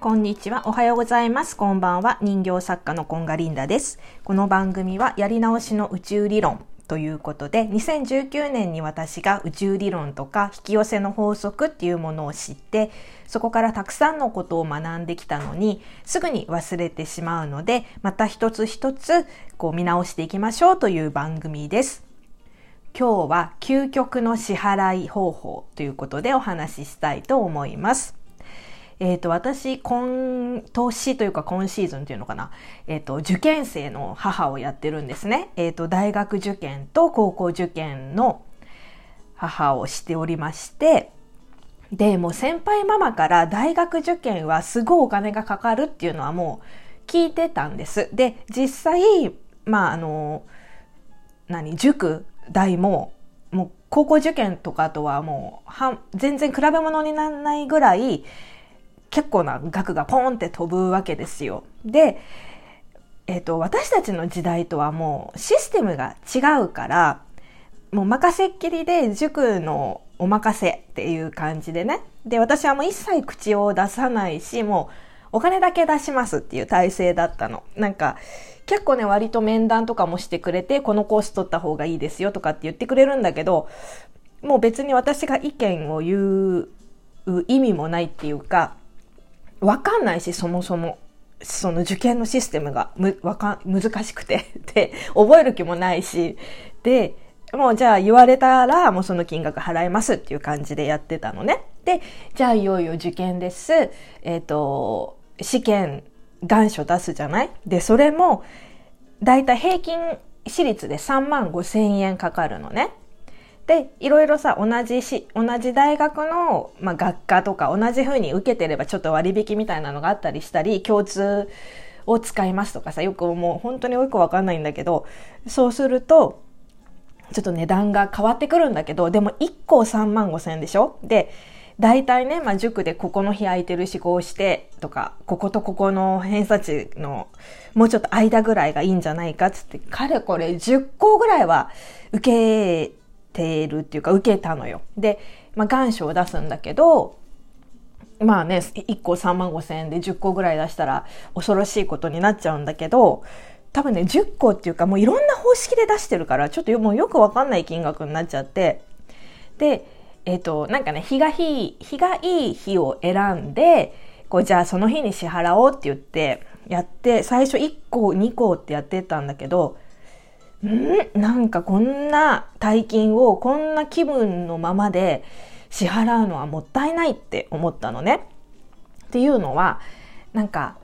[0.00, 0.62] こんにちは。
[0.66, 1.54] おはようございます。
[1.54, 2.16] こんばんは。
[2.22, 3.98] 人形作家のコンガリンダです。
[4.24, 12.90] この番組はやり直しの宇宙理論ということで、2019年に私が宇宙理論とか引き寄せの法則っていうものを知って、
[13.26, 19.26] そこからたくさんのことを学んできたのに、すぐに忘れてしまうので、また一つ一つ
[19.58, 22.06] こう見直していきましょうという番組です。
[22.98, 28.19] 今日は究極の支払い方法ということでお話ししたいと思います。
[29.00, 32.50] えっ、ー、と、私、今年というか今シーズンっていうのかな、
[32.86, 35.50] えっ、ー、と、受験生の母をやってるんですね。
[35.56, 38.42] えっ、ー、と、大学受験と高校受験の
[39.34, 41.12] 母をしておりまして、
[41.90, 46.60] で、もう先輩ママから大学受験はすごいお金がかかるっていうのはも
[47.06, 48.10] う聞いてたんです。
[48.12, 50.42] で、実際、まあ、あの、
[51.48, 53.14] 何、塾代も、
[53.50, 58.24] もう高校受験とかとはもう、は全然比べ物にならないぐらい、
[59.10, 61.64] 結構な額がポンって飛ぶわけですよ。
[61.84, 62.20] で、
[63.26, 67.22] えっ、ー、と、私たちの時代とはもうシステムが違うから、
[67.92, 72.00] もう任せっきりで塾のお任せっていう感じでね。
[72.24, 74.94] で、私はもう一切口を出さないし、もう
[75.32, 77.62] お金だけ出しますっていう体制だったの。
[77.76, 78.16] なんか、
[78.66, 83.68] 結構ね、割と面談とかもしてくれて、このコース取った方がいいですよとかって言ってくれるんだけど、
[84.42, 86.68] もう別に私が意見を言う
[87.48, 88.74] 意味もないっていうか、
[89.60, 90.98] わかんないし、そもそも。
[91.42, 94.46] その受験のシステムがむ、わか、難しくて。
[94.74, 96.36] で、覚える気もないし。
[96.82, 97.14] で、
[97.52, 101.62] もうじゃあ言われたらもうその金額払いますっていう感じでやってたのね。
[101.84, 102.00] で、
[102.34, 103.72] じゃあいよいよ受験です。
[104.22, 106.04] えっ、ー、と、試験、
[106.46, 107.50] 願書出すじゃない？
[107.66, 108.44] で、それも、
[109.22, 109.98] だいたい平均
[110.46, 112.90] 私立で3万5千円かかるのね。
[113.66, 121.48] で、いろいろさ、同じし、同じ大学の、まあ、学科とか同じ風に受けてればちょっと割引みたいなのがあったりしたり、共通
[122.06, 125.06] を使いますとかさ、よくもう本当によくわかんないんだけど、
[125.46, 126.42] そうすると、
[127.32, 130.98] ちょっと値段が変わってくるんだけど、でも1個3万5千円でしょ？
[131.04, 131.30] で、
[131.78, 137.28] 大体ね、まあ、塾でここの日空いてるし、こうしてとか、こことここの偏差値の
[137.74, 141.70] もうちょっと間ぐらいがいいんじゃないかっつって、かれこれ10校ぐらいは
[142.12, 142.92] 受け
[143.32, 144.82] ているっていうか受けたのよ。
[144.96, 145.18] で、
[145.54, 147.18] まあ、願書を出すんだけど、
[148.20, 153.22] まあね、1個3万5千円で10個ぐらい出したら恐ろしいことになっちゃうんだけど、
[153.72, 158.82] 多分ね、10個っていうかもういろんな方式で出してるから、ちょっともうよくわかんない金額になっちゃって、
[159.58, 159.86] で、
[160.26, 163.94] えっ、ー、と、なんかね、日がいい、日がいい日を選んで、
[164.28, 169.76] こう、じゃあその日に支払おうって言って、やって、最初1個、2個ってやってたんだけど、
[170.68, 175.24] んなんかこんな大金をこんな気分のままで
[175.70, 178.26] 支払うのはもったいないって思ったのね。
[179.06, 179.80] っていうのは、
[180.32, 180.76] なんか、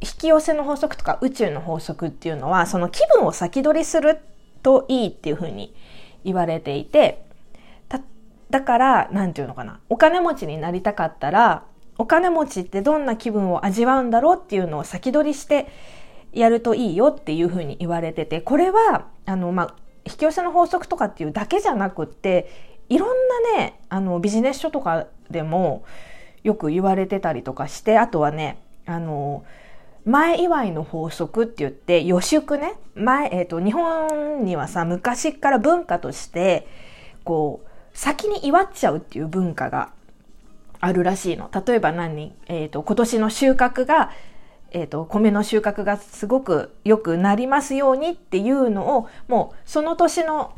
[0.00, 4.20] 引き寄せの法則とか宇宙の法則っていうのは、その気分を先取りする
[4.62, 5.74] といいっていうふうに
[6.24, 7.24] 言われていて、
[8.50, 9.78] だから、なんていうのかな。
[9.88, 11.62] お金持ちになりたかったら、
[11.98, 15.68] お金持ちってどんな気分を味わうんだろうっていうのを先取りして
[16.32, 19.74] やるといいよっていうふうに言われてて、これは、あの、まあ、
[20.04, 22.50] 引き寄せの法則とかっていうだけじゃなくって、
[22.88, 23.08] いろん
[23.54, 25.84] なね、あの、ビジネス書とかでも
[26.42, 29.44] よく言われてたりとかして、あとはね、あの、
[30.04, 36.66] 前祝いの法則って言って、予祝ね、前、えっ、ー、と、日本にはさ、昔から文化として、
[37.24, 39.92] こう、先に祝っちゃうっていう文化が
[40.80, 41.50] あるらしいの。
[41.66, 44.10] 例えば何えっ、ー、と、今年の収穫が
[44.72, 50.54] えっ、ー、と、米の収穫がすごく良くなりますようにっていうのを、もうその年の、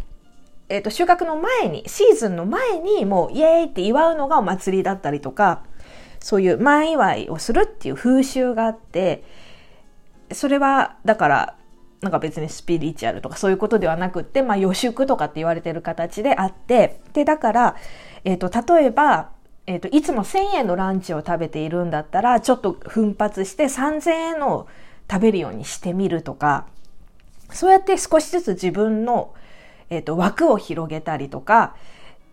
[0.68, 5.62] えっ、ー、と、収穫の前に、シーズンの前にもうイエーイって祝うのがお祭りだったりとか、
[6.20, 9.24] そういう前祝いをするっていう風習があって、
[10.32, 11.56] それは、だから、
[12.00, 17.76] なんか別にスピリチュアルとかそういうことではなくって、まあ予祝とかって言われてる形であって、で、だから、
[18.24, 19.30] えっ、ー、と、例えば、
[19.72, 24.66] えっ、ー、と、いつも1000円のランチを食べているんだったら、ちょっと奮発して3000円の
[25.10, 26.66] 食べるようにしてみるとか、
[27.50, 29.34] そうやって少しずつ自分の、
[29.88, 31.74] えっ、ー、と、枠を広げたりとか、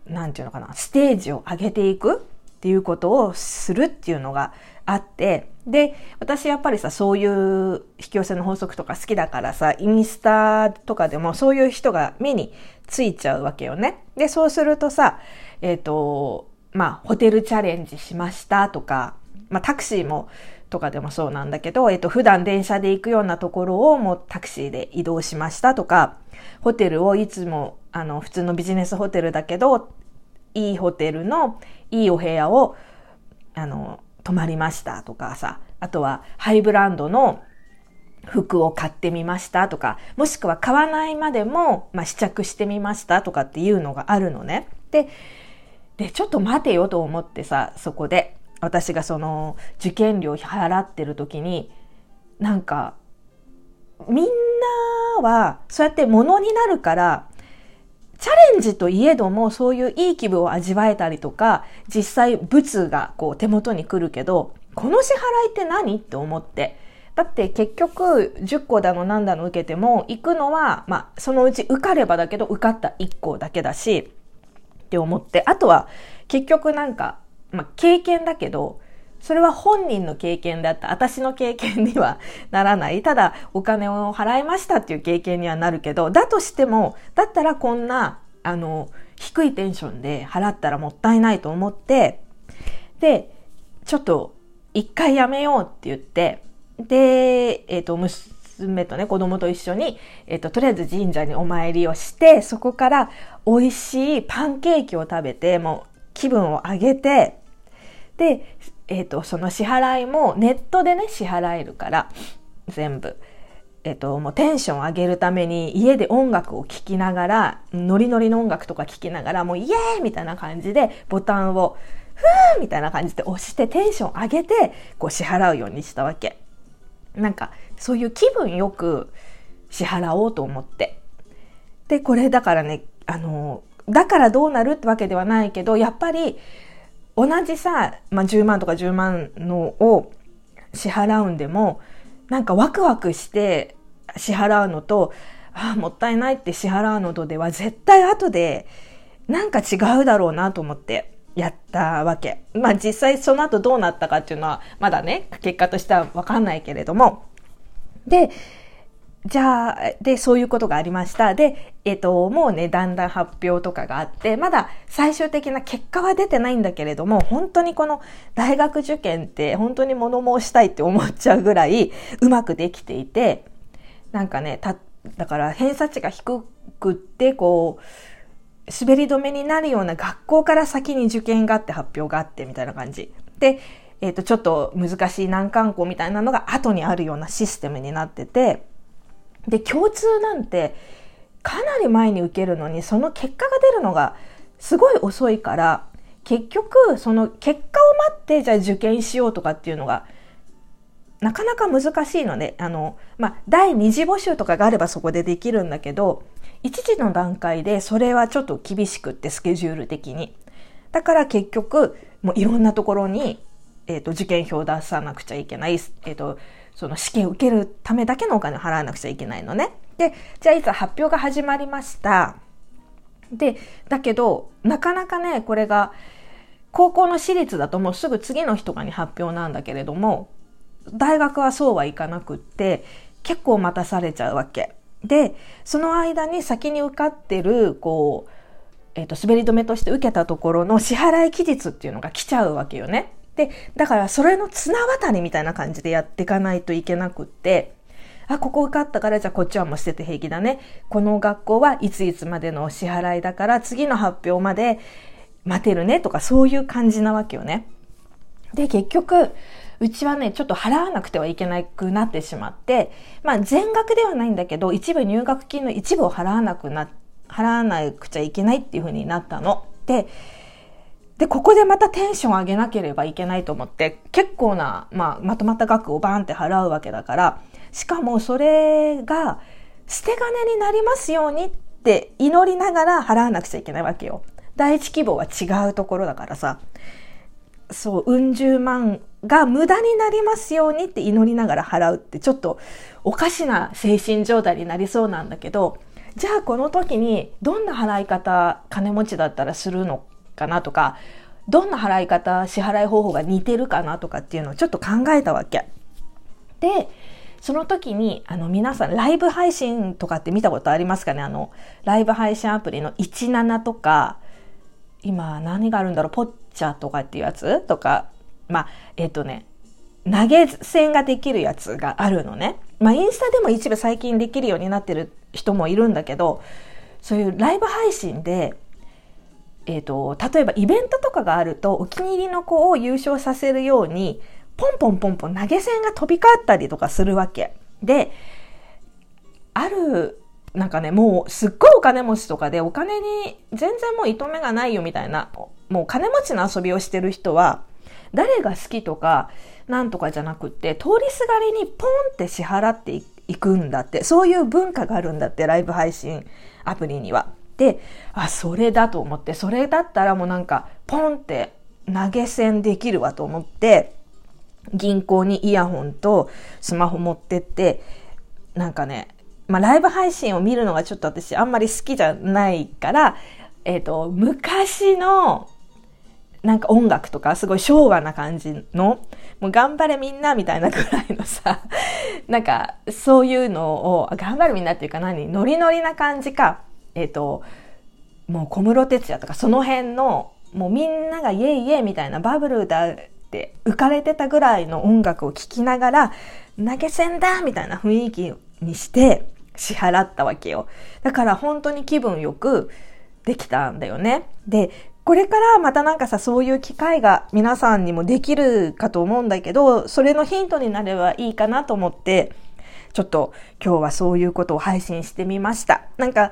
[0.06, 2.20] なんていうのかな、ステージを上げていくっ
[2.60, 4.54] ていうことをするっていうのが
[4.86, 12.52] あって、で、私やっぱりさ、そういう引き寄せの法則とか好きだからさ、インスタとかでもそういう人が目に
[12.88, 14.04] ついちゃうわけよね。
[14.18, 15.20] で、そうするとさ、
[15.62, 19.16] えっ、ー、と、まあ、ホテルチャレンジしましたとか、
[19.50, 20.30] まあ、タクシーも、
[20.69, 26.18] とかでもそうなんだけど、えっと、普段電車で行くようなところをもうタクシーで移動しましたとか、
[26.62, 29.89] ホテルをいつも、あの、普通のビジネスホテルだけど、
[30.54, 31.60] いいホテルの
[31.92, 32.75] いいお部屋を、
[33.56, 37.42] あの、泊まりましたとかさ、あとはハイブランドの
[38.25, 44.68] 服を買ってみましたとか、もしくは買わないまでも、まあ、試着してみましたとかっていうのがあるのね。
[44.92, 45.10] で、
[46.00, 51.72] で、ちょっと待てよと思ってさ、そこで、私がその受験料払ってる時に、
[52.40, 52.94] なんか、
[54.07, 57.28] みんなはそうやって物になるから、
[58.18, 66.78] チャレンジといえどもそういういい気分を味わえたりとか、実際物がこう手元に来るけど、この支払いって何って思って。
[67.16, 74.13] だって結局10個だの何だの受けても行くのは、まあそのうち受かればだけど受かった1個だけだし、
[74.90, 75.88] って思って、あとは
[76.28, 77.20] 結局なんか、
[77.52, 78.80] まあ経験だけど、
[79.20, 80.92] それは本人の経験であった。
[80.92, 82.18] 私の経験には
[82.50, 83.04] ならない。
[83.04, 92.22] ただ、お金を払いましたっていう経験にはなるけど、だとしても、だったらこんな、あの、低いテンションで払ったらもったいないと思って、
[93.00, 93.30] で、
[93.86, 94.34] ちょっと、
[94.74, 96.42] 一回やめようって言って、
[96.80, 97.98] で、えっ、ー、と、
[98.68, 99.98] 娘とね、子供と一緒に、
[100.28, 103.10] えっ、と、とりあえず神社にお参りをして、そこから
[103.46, 107.40] 美味しいパンケーキを食べて、もう気分を上げて、
[108.18, 108.58] で、
[108.88, 112.10] えっ、と、その支払いもネットでね、支払えるから、
[112.68, 113.18] 全部。
[113.84, 121.78] えっ、と、もうテンション上げるために家で音楽を聴きながら、ノリノリの音楽とか聴きながら、もうイエーイみたいな感じでボタンを、
[122.16, 126.38] ふーみたいな感じで押してテンション上げて、こう支払うようにしたわけ。
[127.16, 129.10] なんか、そういう気分よく
[129.72, 131.00] 支払おうと思って。
[131.88, 136.38] で、これだからね、あの、だからどうなるってわけではないけど、やっぱり、
[137.16, 140.12] 同じさ、まあ、10万とか10万のを
[140.74, 141.81] 支払うんでも、
[142.30, 143.76] なんかワクワクして
[144.16, 145.12] 支払うのと、
[145.54, 148.68] ああ、もったいないって支払うのとでは絶対後で
[149.28, 152.44] なんか違うだろうなと思ってやったわけ。
[152.54, 157.29] まあ実際その後どうなったかっていうのはまだね、結果としてはわかんないけれども。
[158.10, 158.30] で、
[159.26, 161.36] じゃあ、で、そういうことがありました。
[161.36, 168.02] で、えっ、と、もうね、だんだん発表とかがあって、まだ最終的な結果は出てないんだけれども、本当にこの
[168.34, 171.92] 大学受験って本当に物申したいって思っちゃうぐらい
[172.22, 173.46] うまくできていて、
[174.12, 174.78] なんかね、た、
[175.18, 176.44] だから偏差値が低
[176.80, 177.84] くって、こう、
[178.82, 183.14] 滑り止めになるような学校から先に受験があって発表があってみたいな感じ。
[183.40, 183.60] で、
[184.01, 188.63] えっ、と、ちょっと難しい難関校みたいなのが後にあるようなシステムになってて、
[189.48, 190.75] で、共通なんて
[191.42, 194.16] かなり前に受けるのに、その結果が出るのが
[194.60, 195.86] すごい遅いから、
[196.24, 200.06] 結局、その結果を待って、じゃあ受験しようとかっていうのが、
[201.22, 206.24] なかなか難しいので、あの、まあ、第二次募集とかがあればそこでできるんだけど、
[206.62, 210.36] 一時の段階でそれはちょっと厳しくって、スケジュール的に。
[210.92, 213.44] だから結局、もういろんなところに、
[213.90, 216.38] え、ー、と、受験票を出さなくちゃいけない、え、ー、と、
[216.76, 219.74] その試験を受けるためだけのお金を払わなくちゃいけないのね。
[219.98, 222.36] で、じゃあいつ発表が始まりました。
[223.32, 223.58] で、
[223.90, 225.92] だけど、なかなかね、これが、
[226.72, 230.30] 高校の私立だともうすぐ次の日とかに発表なんだけれども、
[230.94, 232.86] 大学はそうはいかなくって、
[233.24, 234.76] 結構待たされちゃうわけ。
[235.04, 238.32] で、その間に先に受かってる、こう、
[238.94, 243.14] えっ、ー、と、滑り止めとして受けたところの支払い期日っていうのが来ちゃうわけよね。
[243.36, 247.74] で、だからそれの綱渡りみたいな感じでやっていかないといけなくって、
[248.28, 250.59] あ、ここ受かったからじゃあこっちはもう捨てて平気だね。
[250.90, 254.80] この学校はいついつまでの支払いだから次の発表まで
[255.45, 257.66] 待てるねとかそういう感じなわけよね。
[258.54, 259.31] で、結局、
[259.80, 262.92] うちはね、ちょっと払わなくてはいけなくなってしまって、
[263.24, 266.90] まあ全額ではないんだけど、一部入学金の一部を払わなくな、
[267.30, 269.66] 払わなくちゃいけないっていうふうになったの。
[269.86, 270.07] で、
[271.19, 277.42] で、ここでまたテンション上げなければいけないと思って、結構な、まあ、まとまった額をバーンって払うわけだから、
[277.73, 279.40] しかもそれが
[279.85, 284.23] 捨て金になりますようにって祈りながら払わなくちゃいけないわけよ。
[284.56, 286.59] 第一希望は違うところだからさ。
[287.69, 292.57] そう、うん十万が無駄になりますようにって祈りながら払うってちょっと
[293.04, 295.78] おかしな精神状態になりそうなんだけど、
[296.16, 300.06] じゃあこの時にどんな払い方金持ちだったらするの
[300.40, 300.98] かなとか、
[301.50, 305.68] どんな払い方、支払い方法が似てるかなとかっていうのをちょっと考えたわけ。
[306.60, 306.88] で、
[307.42, 311.22] その時に、あの、皆さん、ライブ配信とかって見たことありますかね？
[311.22, 311.52] あの、
[311.84, 314.18] ライブ配信アプリの17とか、
[315.02, 316.12] 今、何があるんだろう？
[316.12, 318.08] ポッチャとかっていうやつとか、
[318.48, 318.68] まあ、
[318.98, 319.46] えっ、とね、
[320.06, 322.58] 投げ銭ができるやつがあるのね。
[322.80, 326.42] まあ、インスタでも一部最近できるようになってる人もいるんだけど、
[327.02, 328.56] そういうライブ配信で、
[329.69, 334.19] えっ、ー、と、例えばイベントとかがあると、お気に入りの子を優勝させるように、
[334.57, 337.54] ポンポンポンポン投げ銭が飛び交ったりとかするわけ。
[337.83, 338.11] で、
[339.54, 340.19] ある、
[340.56, 345.30] なんかね、もうすっごいお金持ちとかでお金に全然もう糸目がないよみたいな、
[345.69, 347.61] もう金持ちの遊びをしてる人は、
[348.16, 349.30] 誰が好きとか、
[349.68, 356.26] なんとかじゃなくって、通りすがりにポンって支払っていくんだって、そういう文化があるんだって、ライブ配信
[356.66, 357.38] アプリには。
[357.59, 357.81] で、
[358.13, 361.54] あ、それだと思って、それだったらもうなんか、ポンって
[361.94, 363.94] 投げ銭できるわと思って、
[364.73, 366.30] 銀行にイヤホンと
[366.61, 367.83] スマホ持ってって、
[368.56, 369.09] なんかね、
[369.47, 373.18] まあライブ配信を見るのがちょっと私あんまり好きじゃないから、
[373.66, 375.49] えっ、ー、と、昔の
[376.42, 379.06] なんか音楽とかすごい昭和な感じの、
[379.42, 381.61] もう頑張れみんなみたいなぐらいのさ、
[382.30, 385.28] なんかそういうのを、頑張るみんなっていうか何？
[385.28, 386.69] ノリノリな感じか。
[387.00, 387.44] えっ、ー、と、
[388.28, 392.96] もう小室哲也とかその辺の、もうみんながイエイイエイみたいなバブルだっ
[393.32, 396.12] て浮かれてたぐらいの音楽を聴きながら、
[396.58, 400.68] 投げ銭だみたいな雰囲気にして支払ったわけよ。
[401.04, 402.70] だから本当に気分よく
[403.26, 404.28] できたんだよね。
[404.48, 404.72] で、
[405.04, 412.34] これからまたなんかさ、そういう機会が皆さんにもできるかと思うんだけど、それのヒントになればいいかなと思って、
[412.94, 415.84] ちょっと今日はそういうことを配信してみました。
[415.98, 416.32] なんか、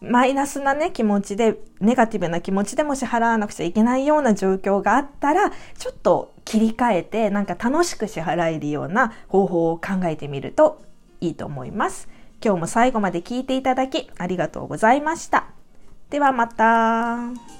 [0.00, 10.82] マイナスなね、気持ちで、ネガティブな気持ちでも支払わなくちゃいけないような状況があったら、ちょっと切り替えて、なんか楽しく支払えるような方法を考えてみると
[11.20, 12.08] いいと思います。
[12.42, 15.46] 今日も最後まで聞いていただきありがとうございました。
[16.08, 17.59] ではまた。